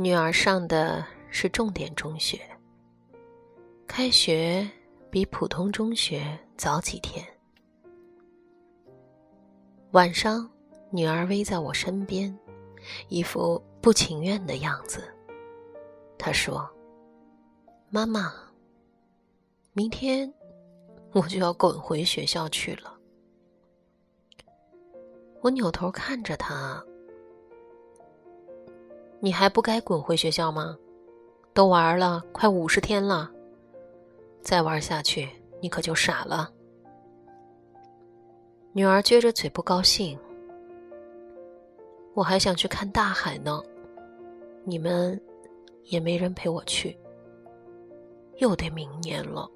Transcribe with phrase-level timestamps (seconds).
[0.00, 2.40] 女儿上的是重点中学，
[3.86, 4.66] 开学
[5.10, 7.22] 比普通中学早几天。
[9.90, 10.50] 晚上，
[10.88, 12.34] 女儿偎在我身边，
[13.08, 15.04] 一副不情愿的样子。
[16.16, 16.66] 她说
[17.92, 18.32] ：“妈妈，
[19.74, 20.32] 明天
[21.12, 22.98] 我就要滚回学校去了。”
[25.42, 26.82] 我扭头看着她。
[29.22, 30.76] 你还不该滚回学校吗？
[31.52, 33.30] 都玩了快五十天了，
[34.40, 35.28] 再玩下去
[35.60, 36.50] 你可就傻了。
[38.72, 40.18] 女儿撅着嘴不高兴，
[42.14, 43.60] 我还想去看大海呢，
[44.64, 45.20] 你们
[45.84, 46.96] 也没人陪我去，
[48.36, 49.50] 又得明年了。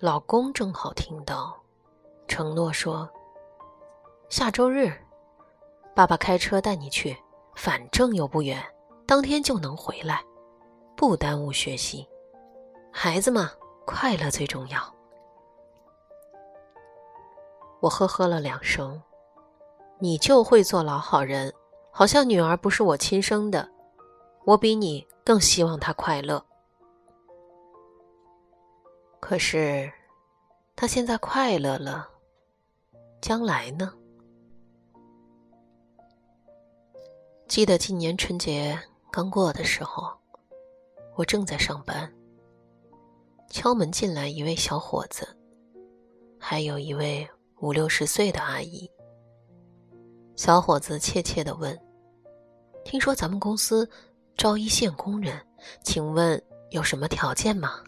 [0.00, 1.54] 老公正好听到，
[2.26, 3.08] 承诺说
[4.28, 4.92] 下周日。
[5.94, 7.16] 爸爸开车带你去，
[7.54, 8.60] 反正又不远，
[9.06, 10.22] 当天就能回来，
[10.96, 12.06] 不耽误学习。
[12.90, 13.52] 孩子嘛，
[13.86, 14.80] 快乐最重要。
[17.80, 19.00] 我呵呵了两声，
[19.98, 21.52] 你就会做老好人，
[21.92, 23.68] 好像女儿不是我亲生的，
[24.44, 26.44] 我比你更希望她快乐。
[29.20, 29.92] 可是，
[30.74, 32.08] 她现在快乐了，
[33.20, 33.92] 将来呢？
[37.46, 38.76] 记得今年春节
[39.12, 40.10] 刚过的时候，
[41.14, 42.10] 我正在上班。
[43.50, 45.28] 敲门进来一位小伙子，
[46.40, 47.28] 还有一位
[47.60, 48.90] 五六十岁的阿姨。
[50.34, 51.78] 小伙子怯怯地问
[52.82, 53.88] ：“听说咱们公司
[54.36, 55.38] 招一线工人，
[55.84, 57.84] 请问有什么条件吗？”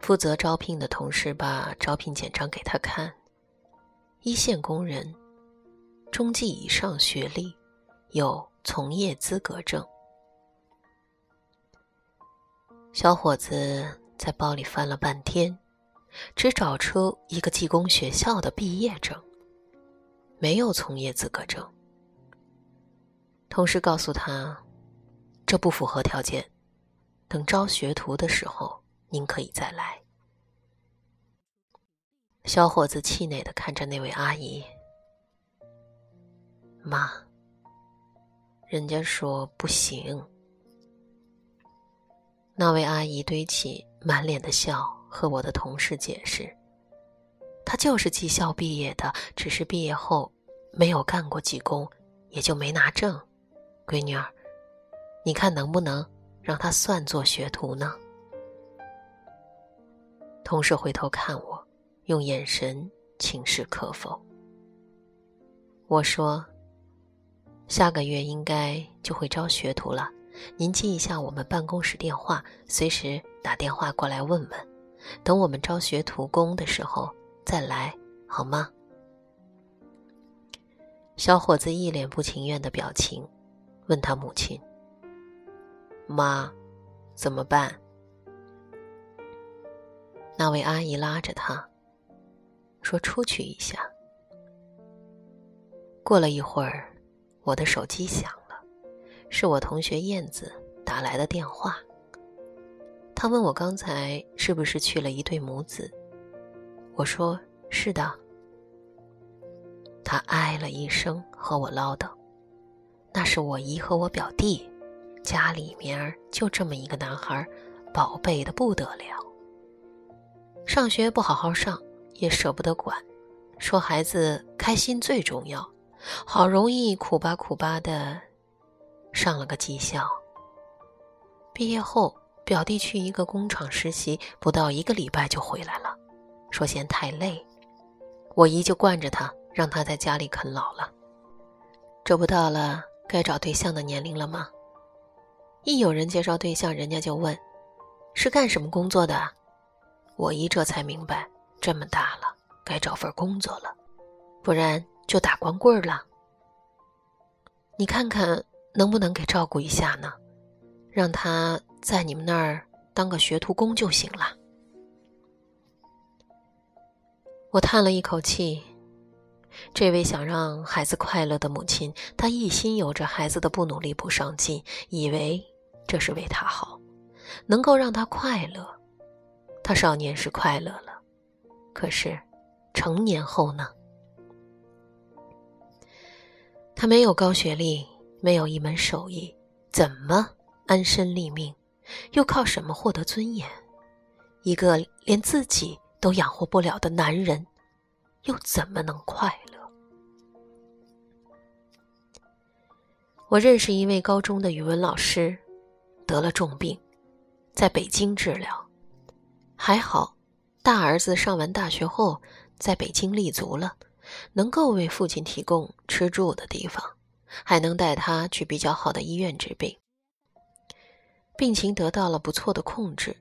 [0.00, 3.12] 负责招聘的同事把招聘简章给他看，
[4.22, 5.14] 一线工人。
[6.14, 7.52] 中级以上学历，
[8.10, 9.84] 有从业资格证。
[12.92, 13.84] 小伙子
[14.16, 15.58] 在包里翻了半天，
[16.36, 19.20] 只找出一个技工学校的毕业证，
[20.38, 21.68] 没有从业资格证。
[23.48, 24.56] 同事告诉他，
[25.44, 26.48] 这不符合条件，
[27.26, 30.00] 等招学徒的时候您可以再来。
[32.44, 34.64] 小伙子气馁的看着那位阿姨。
[36.86, 37.10] 妈，
[38.68, 40.22] 人家说不行。
[42.54, 46.54] 那位阿姨堆起满脸的笑，和我的同事解释
[47.64, 50.30] ：“她就是技校毕业的，只是毕业后
[50.74, 51.88] 没有干过技工，
[52.28, 53.18] 也就没拿证。
[53.86, 54.26] 闺女儿，
[55.24, 56.06] 你看能不能
[56.42, 57.94] 让她算作学徒呢？”
[60.44, 61.66] 同事回头看我，
[62.04, 64.20] 用眼神请示可否。
[65.86, 66.44] 我说。
[67.66, 70.08] 下个月应该就会招学徒了，
[70.56, 74.68] 您记一下我们办公室电话，随时打电话过来问问。
[75.22, 77.10] 等我们招学徒工的时候
[77.44, 77.94] 再来，
[78.26, 78.70] 好吗？
[81.16, 83.26] 小伙子一脸不情愿的表情，
[83.86, 84.60] 问他母亲
[86.06, 86.52] ：“妈，
[87.14, 87.74] 怎么办？”
[90.36, 91.68] 那位阿姨拉着他
[92.82, 93.78] 说：“出去一下。”
[96.04, 96.93] 过了一会儿。
[97.44, 98.58] 我的手机响了，
[99.28, 100.50] 是我同学燕子
[100.84, 101.76] 打来的电话。
[103.14, 105.90] 他问我刚才是不是去了一对母子，
[106.94, 107.38] 我说
[107.70, 108.10] 是的。
[110.02, 112.08] 他唉了一声，和我唠叨
[113.12, 114.70] ：“那是我姨和我表弟，
[115.22, 117.46] 家里面就这么一个男孩，
[117.92, 119.22] 宝贝的不得了。
[120.66, 121.80] 上学不好好上，
[122.14, 122.96] 也舍不得管，
[123.58, 125.66] 说孩子开心最重要。”
[126.26, 128.20] 好容易苦巴苦巴的
[129.12, 130.06] 上了个技校，
[131.52, 132.14] 毕业后
[132.44, 135.96] 表弟去一个工厂实习，不到一个礼拜就回来了，
[136.50, 137.42] 说嫌太累，
[138.34, 140.92] 我姨就惯着他，让他在家里啃老了。
[142.04, 144.48] 这不到了该找对象的年龄了吗？
[145.62, 147.38] 一有人介绍对象，人家就问
[148.12, 149.26] 是干什么工作的，
[150.16, 151.26] 我姨这才明白，
[151.62, 153.74] 这么大了该找份工作了，
[154.42, 154.84] 不然。
[155.06, 156.02] 就打光棍了。
[157.78, 160.12] 你看看能不能给照顾一下呢？
[160.90, 164.36] 让他在你们那儿当个学徒工就行了。
[167.50, 168.62] 我叹了一口气。
[169.72, 175.40] 这位想让孩子快乐的母亲，她一心有着孩子的不努力不上进，以为
[175.86, 176.76] 这是为他好，
[177.46, 178.66] 能够让他快乐。
[179.62, 181.00] 他少年时快乐了，
[181.72, 182.20] 可是
[182.72, 183.68] 成年后呢？
[186.76, 187.86] 他没有高学历，
[188.20, 189.34] 没有一门手艺，
[189.70, 190.28] 怎么
[190.66, 191.54] 安身立命？
[192.12, 193.48] 又靠什么获得尊严？
[194.42, 197.46] 一个连自己都养活不了的男人，
[198.24, 199.58] 又怎么能快乐？
[203.28, 205.36] 我认识一位高中的语文老师，
[206.06, 206.78] 得了重病，
[207.52, 208.66] 在北京治疗，
[209.56, 210.14] 还好，
[210.62, 212.20] 大儿子上完大学后，
[212.58, 213.74] 在北京立足了，
[214.32, 216.84] 能够为父亲提供吃住的地方，
[217.26, 219.76] 还能带他去比较好的医院治病，
[221.36, 223.16] 病情得到了不错的控制。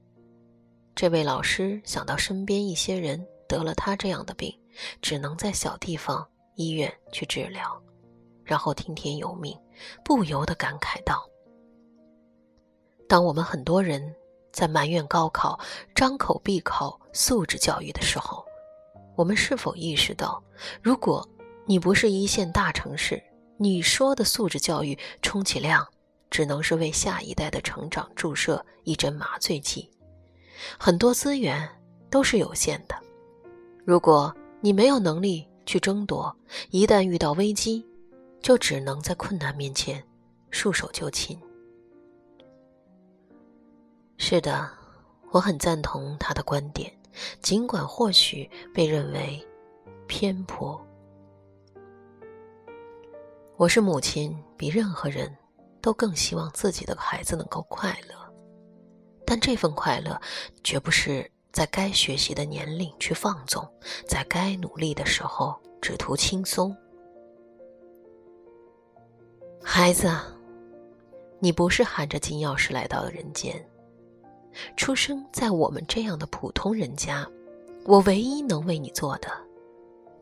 [0.95, 4.56] 这位老师想到身边一些人得了他这样的病，
[5.01, 7.81] 只能在小地方医院去治疗，
[8.44, 9.57] 然后听天由命，
[10.04, 11.28] 不由得感慨道
[13.10, 14.16] ：“当我们很多人
[14.51, 15.60] 在埋怨高考
[15.95, 18.45] 张口闭口素质教育的时候，
[19.15, 20.44] 我们是否意识到，
[20.81, 21.27] 如果
[21.65, 23.21] 你不是一线大城市，
[23.57, 25.88] 你说的素质教育充其量
[26.30, 29.89] 只能是为下一代的成长注射一针麻醉剂？”
[30.80, 31.69] 很多资源
[32.10, 32.95] 都是有限的，
[33.86, 36.36] 如果你没有能力去争夺，
[36.69, 37.86] 一旦遇到危机，
[38.42, 40.01] 就只能在困难面前
[40.51, 41.39] 束手就擒。
[44.18, 44.69] 是的，
[45.31, 46.92] 我很赞同他的观点，
[47.42, 49.45] 尽管或许被认为
[50.07, 50.80] 偏颇。
[53.56, 55.33] 我是母亲，比任何人
[55.81, 58.15] 都更希望自己的孩子能够快乐。
[59.25, 60.19] 但这份快乐，
[60.63, 63.66] 绝不是在该学习的年龄去放纵，
[64.07, 66.75] 在该努力的时候只图轻松。
[69.63, 70.12] 孩子，
[71.39, 73.66] 你不是含着金钥匙来到了人间，
[74.76, 77.28] 出生在我们这样的普通人家，
[77.86, 79.30] 我唯一能为你做的，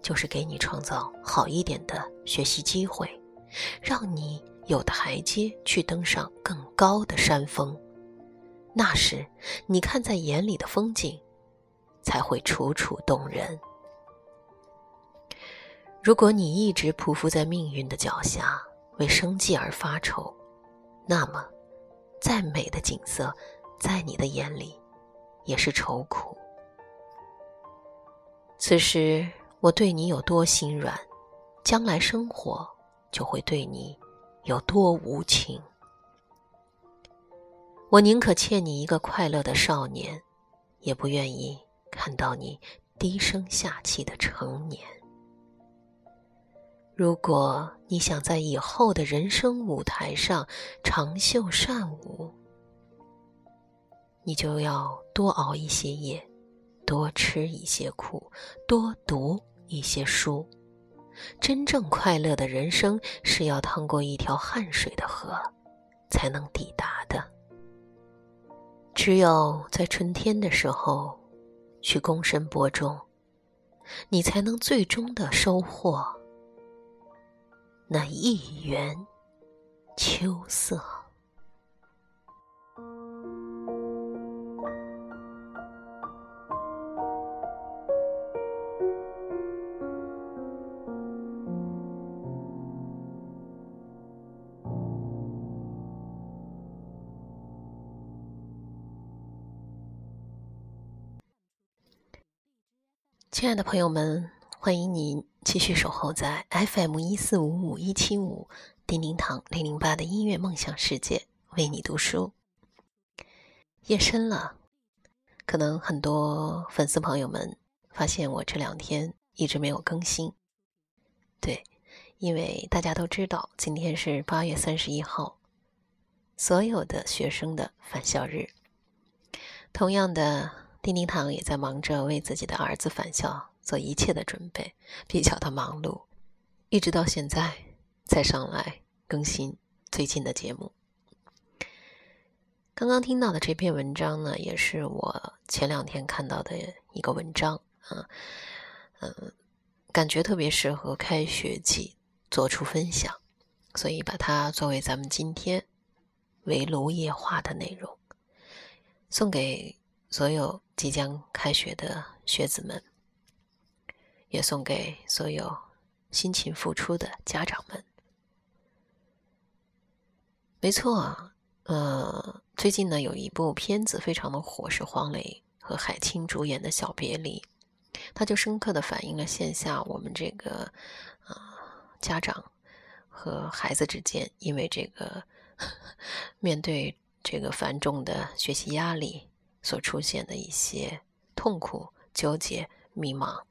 [0.01, 3.09] 就是给你创造好一点的学习机会，
[3.81, 7.77] 让你有台阶去登上更高的山峰。
[8.73, 9.25] 那时，
[9.67, 11.19] 你看在眼里的风景，
[12.01, 13.59] 才会楚楚动人。
[16.01, 18.59] 如果你一直匍匐在命运的脚下，
[18.97, 20.33] 为生计而发愁，
[21.05, 21.45] 那么，
[22.21, 23.31] 再美的景色，
[23.81, 24.79] 在你的眼里，
[25.43, 26.37] 也是愁苦。
[28.59, 29.27] 此时
[29.59, 30.95] 我对你有多心软，
[31.63, 32.69] 将来生活
[33.11, 33.97] 就会对你
[34.43, 35.59] 有多无情。
[37.89, 40.21] 我宁可欠你一个快乐的少年，
[40.81, 41.59] 也不愿意
[41.91, 42.59] 看到你
[42.99, 44.79] 低声下气的成年。
[46.93, 50.47] 如果你想在以后的人生舞台上
[50.83, 52.31] 长袖善舞，
[54.23, 56.21] 你就要多熬一些夜，
[56.85, 58.31] 多吃一些苦，
[58.67, 60.47] 多读一些书。
[61.39, 65.37] 真正快乐的人生是要趟过一条汗水的河，
[66.09, 67.23] 才能抵达的。
[68.93, 71.19] 只有在春天的时候，
[71.81, 72.99] 去躬身播种，
[74.09, 76.05] 你才能最终的收获
[77.87, 78.95] 那一园
[79.97, 80.81] 秋色。
[103.41, 104.29] 亲爱的朋友们，
[104.59, 108.47] 欢迎您继续守候在 FM 一四五五一七五
[108.85, 111.25] 叮叮堂零零八的音乐梦想世界，
[111.57, 112.33] 为你读书。
[113.87, 114.57] 夜深了，
[115.47, 117.57] 可能很多粉丝朋友们
[117.89, 120.33] 发现我这两天一直没有更新。
[121.39, 121.63] 对，
[122.19, 125.39] 因为大家都知道今天是八月三十一号，
[126.37, 128.49] 所有的学生的返校日。
[129.73, 130.60] 同样的。
[130.81, 134.73] 丁丁堂也在忙着为自己的儿子返校做一切的准备，
[135.07, 136.05] 比较的忙碌，
[136.69, 137.53] 一直到现在
[138.05, 139.55] 才上来更新
[139.91, 140.71] 最近的节目。
[142.73, 146.57] 刚刚听到的这篇文章呢，也是我前两天看到的
[146.93, 148.09] 一个文章啊，
[149.01, 149.31] 嗯，
[149.91, 151.95] 感觉特别适合开学季
[152.31, 153.15] 做出分享，
[153.75, 155.63] 所以把它作为咱们今天
[156.45, 157.95] 围炉夜话的内容
[159.11, 159.77] 送给。
[160.11, 162.83] 所有即将开学的学子们，
[164.27, 165.57] 也送给所有
[166.11, 167.83] 辛勤付出的家长们。
[170.59, 171.31] 没错，
[171.63, 177.41] 呃，最近呢有一部片子非常的火，是黄磊和海清主演的《小别离》，
[178.13, 180.71] 它就深刻的反映了线下我们这个
[181.23, 181.57] 啊
[182.01, 182.51] 家长
[183.07, 185.23] 和孩子之间，因为这个
[186.39, 189.29] 面对这个繁重的学习压力
[189.61, 191.01] 所出现的一些
[191.35, 193.41] 痛苦、纠结、迷茫，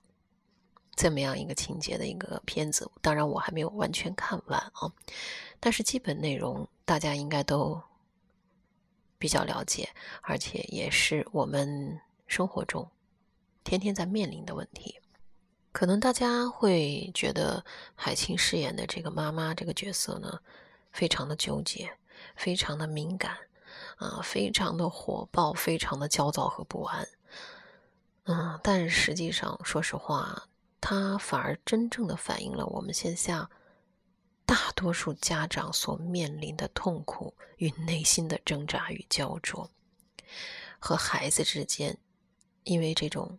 [0.94, 2.90] 这么样一个情节的一个片子。
[3.00, 4.92] 当然，我还没有完全看完啊，
[5.58, 7.80] 但是基本内容大家应该都
[9.18, 9.88] 比较了解，
[10.22, 12.90] 而且也是我们生活中
[13.62, 15.00] 天天在面临的问题。
[15.72, 17.64] 可能大家会觉得
[17.94, 20.40] 海清饰演的这个妈妈这个角色呢，
[20.90, 21.96] 非常的纠结，
[22.34, 23.36] 非常的敏感，
[24.00, 27.06] 啊，非常的火爆，非常的焦躁和不安。
[28.24, 30.48] 嗯，但实际上，说实话，
[30.80, 33.50] 它反而真正的反映了我们线下
[34.46, 39.70] 大多数家长所面临的痛苦与内心的挣扎与焦灼，
[40.78, 41.98] 和孩子之间
[42.64, 43.38] 因为这种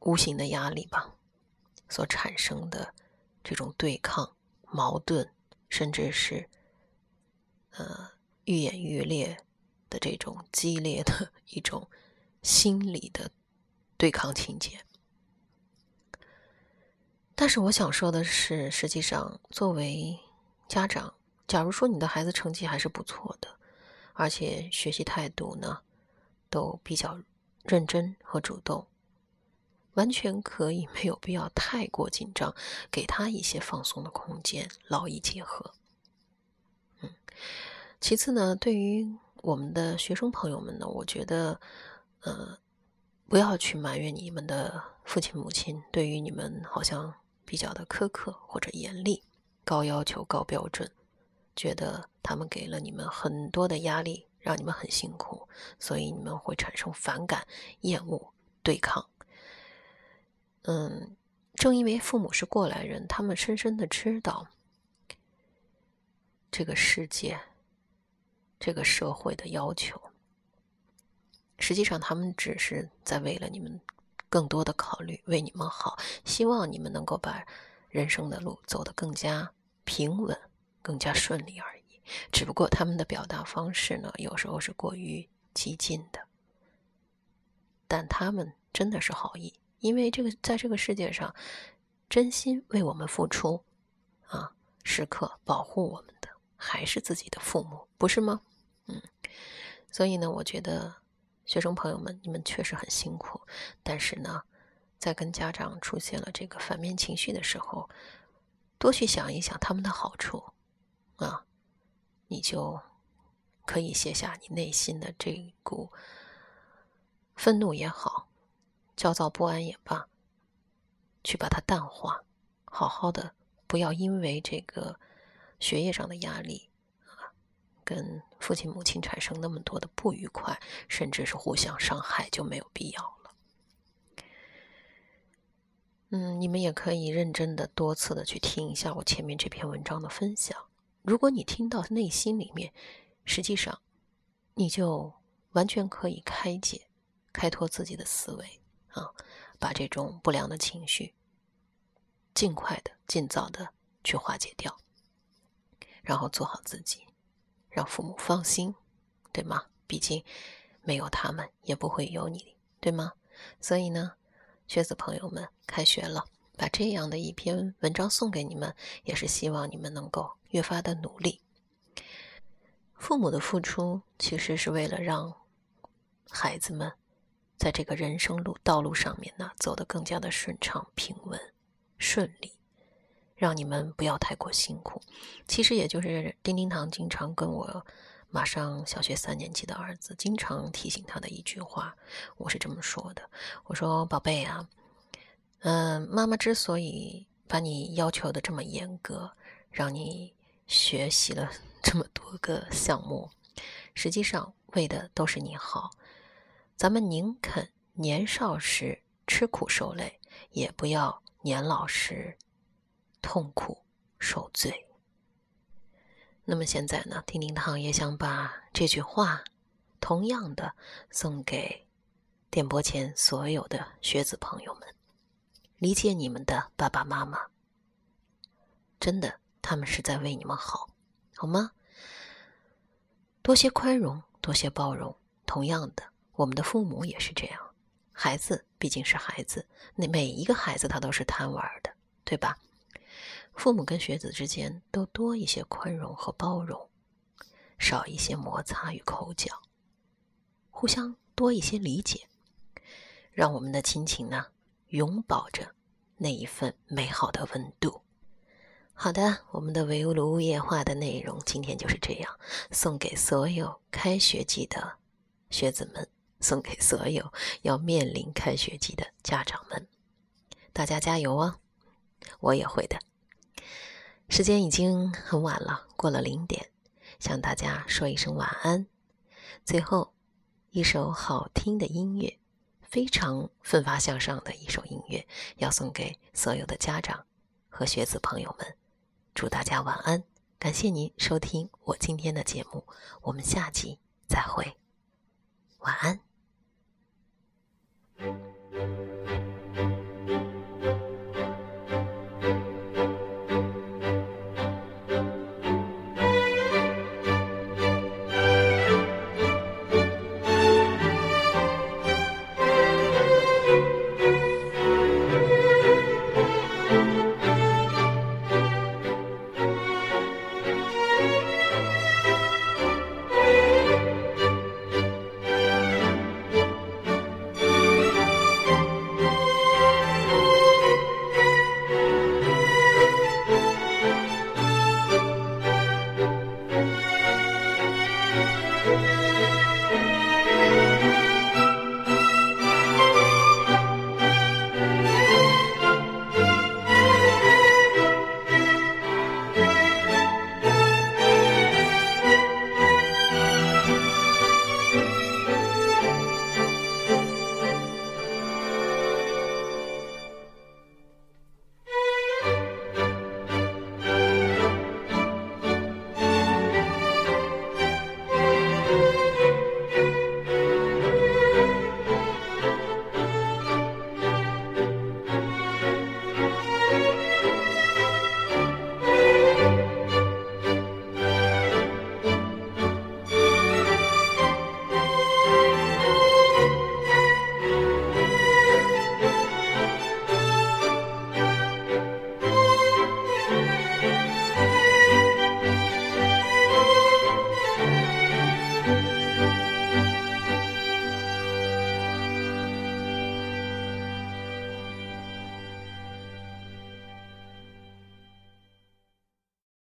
[0.00, 1.14] 无形的压力吧。
[1.88, 2.92] 所产生的
[3.44, 4.34] 这种对抗、
[4.70, 5.30] 矛盾，
[5.68, 6.48] 甚至是
[7.70, 8.10] 呃
[8.44, 9.36] 愈演愈烈
[9.92, 11.86] 的这种激烈的 一种
[12.40, 13.30] 心理的
[13.98, 14.80] 对抗情节。
[17.34, 20.18] 但是我想说的是，实际上作为
[20.66, 21.12] 家长，
[21.46, 23.48] 假如说你的孩子成绩还是不错的，
[24.14, 25.82] 而且学习态度呢
[26.48, 27.20] 都比较
[27.64, 28.86] 认真和主动。
[29.94, 32.54] 完全可以，没有必要太过紧张，
[32.90, 35.74] 给他一些放松的空间，劳逸结合。
[37.00, 37.12] 嗯，
[38.00, 39.06] 其次呢，对于
[39.42, 41.60] 我们的学生朋友们呢，我觉得，
[42.20, 42.56] 呃，
[43.28, 47.12] 不要去埋怨你们的父亲母亲，对于你们好像
[47.44, 49.24] 比较的苛刻或者严厉，
[49.64, 50.88] 高要求、高标准，
[51.56, 55.48] 觉得他们给了你们很多的压力，让你们很辛苦，
[55.80, 57.44] 所以你们会产生反感、
[57.80, 58.32] 厌恶、
[58.62, 59.04] 对抗。
[60.62, 61.16] 嗯，
[61.56, 64.46] 正因为父母是过来人，他们深深的知道
[66.48, 67.40] 这个世界、
[68.64, 70.00] 这个社会的要求。
[71.58, 73.80] 实际上，他们只是在为了你们
[74.28, 77.44] 更多的考虑，为你们好，希望你们能够把
[77.88, 79.50] 人生的路走得更加
[79.82, 80.40] 平稳、
[80.80, 82.00] 更加顺利而已。
[82.30, 86.20] 只不过他们的表达方式呢，有时候是过于激进的，
[87.88, 89.52] 但他们真的是好意。
[89.80, 91.34] 因为这个，在这个世界上，
[92.08, 93.64] 真心为我们付出，
[94.28, 94.52] 啊，
[94.84, 98.40] 时刻保护我们的，还是自己的父母，不是吗？
[98.86, 99.02] 嗯，
[99.90, 100.94] 所以呢，我觉得
[101.44, 103.40] 学生朋友们，你们确实很辛苦，
[103.82, 104.42] 但是呢，
[104.98, 107.88] 在跟家长出现了这个反面情绪的时候，
[108.78, 110.42] 多去想一想他们的好处，
[111.16, 111.44] 啊，
[112.28, 112.80] 你就
[113.64, 115.92] 可以卸下你内心的这股
[117.36, 118.28] 愤怒也好。
[118.94, 120.06] 焦躁不安也罢，
[121.24, 122.22] 去把它淡化，
[122.66, 123.34] 好好的，
[123.66, 125.00] 不要因为这个
[125.58, 126.68] 学业上的压力，
[127.92, 130.58] 跟父亲母亲产生那么多的不愉快，
[130.88, 133.34] 甚至是互相伤害，就没有必要了。
[136.08, 140.56] 嗯，你们也可以认真的多次的去听一下我前面这篇文章的分享。
[141.02, 142.72] 如果你听到内心里面，
[143.26, 143.82] 实际上
[144.54, 145.12] 你就
[145.50, 146.86] 完全可以开解、
[147.30, 148.60] 开拓自己的思维。
[148.92, 149.10] 啊，
[149.58, 151.14] 把这种不良的情绪
[152.34, 153.70] 尽快的、尽早的
[154.04, 154.76] 去化解掉，
[156.02, 157.06] 然后做好自己，
[157.72, 158.72] 让父母放心，
[159.32, 159.64] 对吗？
[159.88, 160.22] 毕竟
[160.82, 163.12] 没有他们，也不会有你，对吗？
[163.60, 164.12] 所以呢，
[164.68, 166.24] 学子朋友们，开学了，
[166.56, 168.72] 把这样的一篇文章送给你们，
[169.04, 171.40] 也是希望你们能够越发的努力。
[172.94, 175.34] 父母的付出，其实是为了让
[176.28, 176.92] 孩子们。
[177.58, 181.40] 在这个人生路道路上面呢，走得更加的顺畅、平稳、
[181.96, 182.52] 顺利，
[183.34, 185.00] 让你们不要太过辛苦。
[185.46, 187.86] 其实也就是丁丁堂经常跟我
[188.30, 191.94] 马上小学三年级的儿子经常提醒他的一句话，
[192.36, 193.22] 我是这么说的：
[193.64, 194.68] 我说宝贝啊，
[195.60, 199.30] 嗯，妈妈之所以把你要求的这么严格，
[199.70, 200.34] 让你
[200.66, 201.50] 学习了
[201.82, 203.30] 这么多个项目，
[203.94, 205.90] 实际上为的都是你好。
[206.74, 210.18] 咱们宁肯年少时吃苦受累，
[210.52, 212.38] 也不要年老时
[213.22, 213.78] 痛苦
[214.18, 214.86] 受罪。
[216.44, 219.44] 那么现在呢，丁丁堂也想把这句话，
[220.00, 220.74] 同样的
[221.10, 221.86] 送给
[222.50, 224.94] 电波前所有的学子朋友们。
[225.78, 227.46] 理解你们的爸爸妈妈，
[229.00, 230.88] 真的，他们是在为你们好，
[231.36, 231.72] 好吗？
[233.40, 235.16] 多些宽容，多些包容。
[235.46, 236.04] 同样的。
[236.34, 237.74] 我们的父母也是这样，
[238.10, 241.92] 孩子毕竟是孩子，那每一个孩子他都是贪玩的，
[242.24, 242.56] 对吧？
[243.54, 246.88] 父母跟学子之间都多一些宽容和包容，
[247.78, 249.62] 少一些摩擦与口角，
[250.70, 252.26] 互相多一些理解，
[253.30, 254.46] 让我们的亲情呢
[254.88, 255.74] 永保着
[256.16, 258.00] 那一份美好的温度。
[258.94, 262.38] 好的，我们的围炉夜话的内容今天就是这样，
[262.70, 264.98] 送给所有开学季的
[265.50, 266.08] 学子们，
[266.40, 267.32] 送给所有
[267.62, 269.86] 要面临开学季的家长们，
[270.72, 271.56] 大家加油哦！
[272.40, 272.98] 我也会的。
[274.32, 276.70] 时间已经很晚了，过了零点，
[277.18, 278.86] 向大家说一声晚安。
[279.62, 280.14] 最后，
[280.70, 282.38] 一首好听的音乐，
[282.80, 287.26] 非常奋发向上的一首音乐，要送给所有的家长
[287.68, 288.74] 和学子朋友们。
[289.34, 290.24] 祝大家晚安，
[290.58, 292.86] 感谢您收听我今天的节目，
[293.20, 294.78] 我们下集再会，
[295.80, 296.20] 晚安。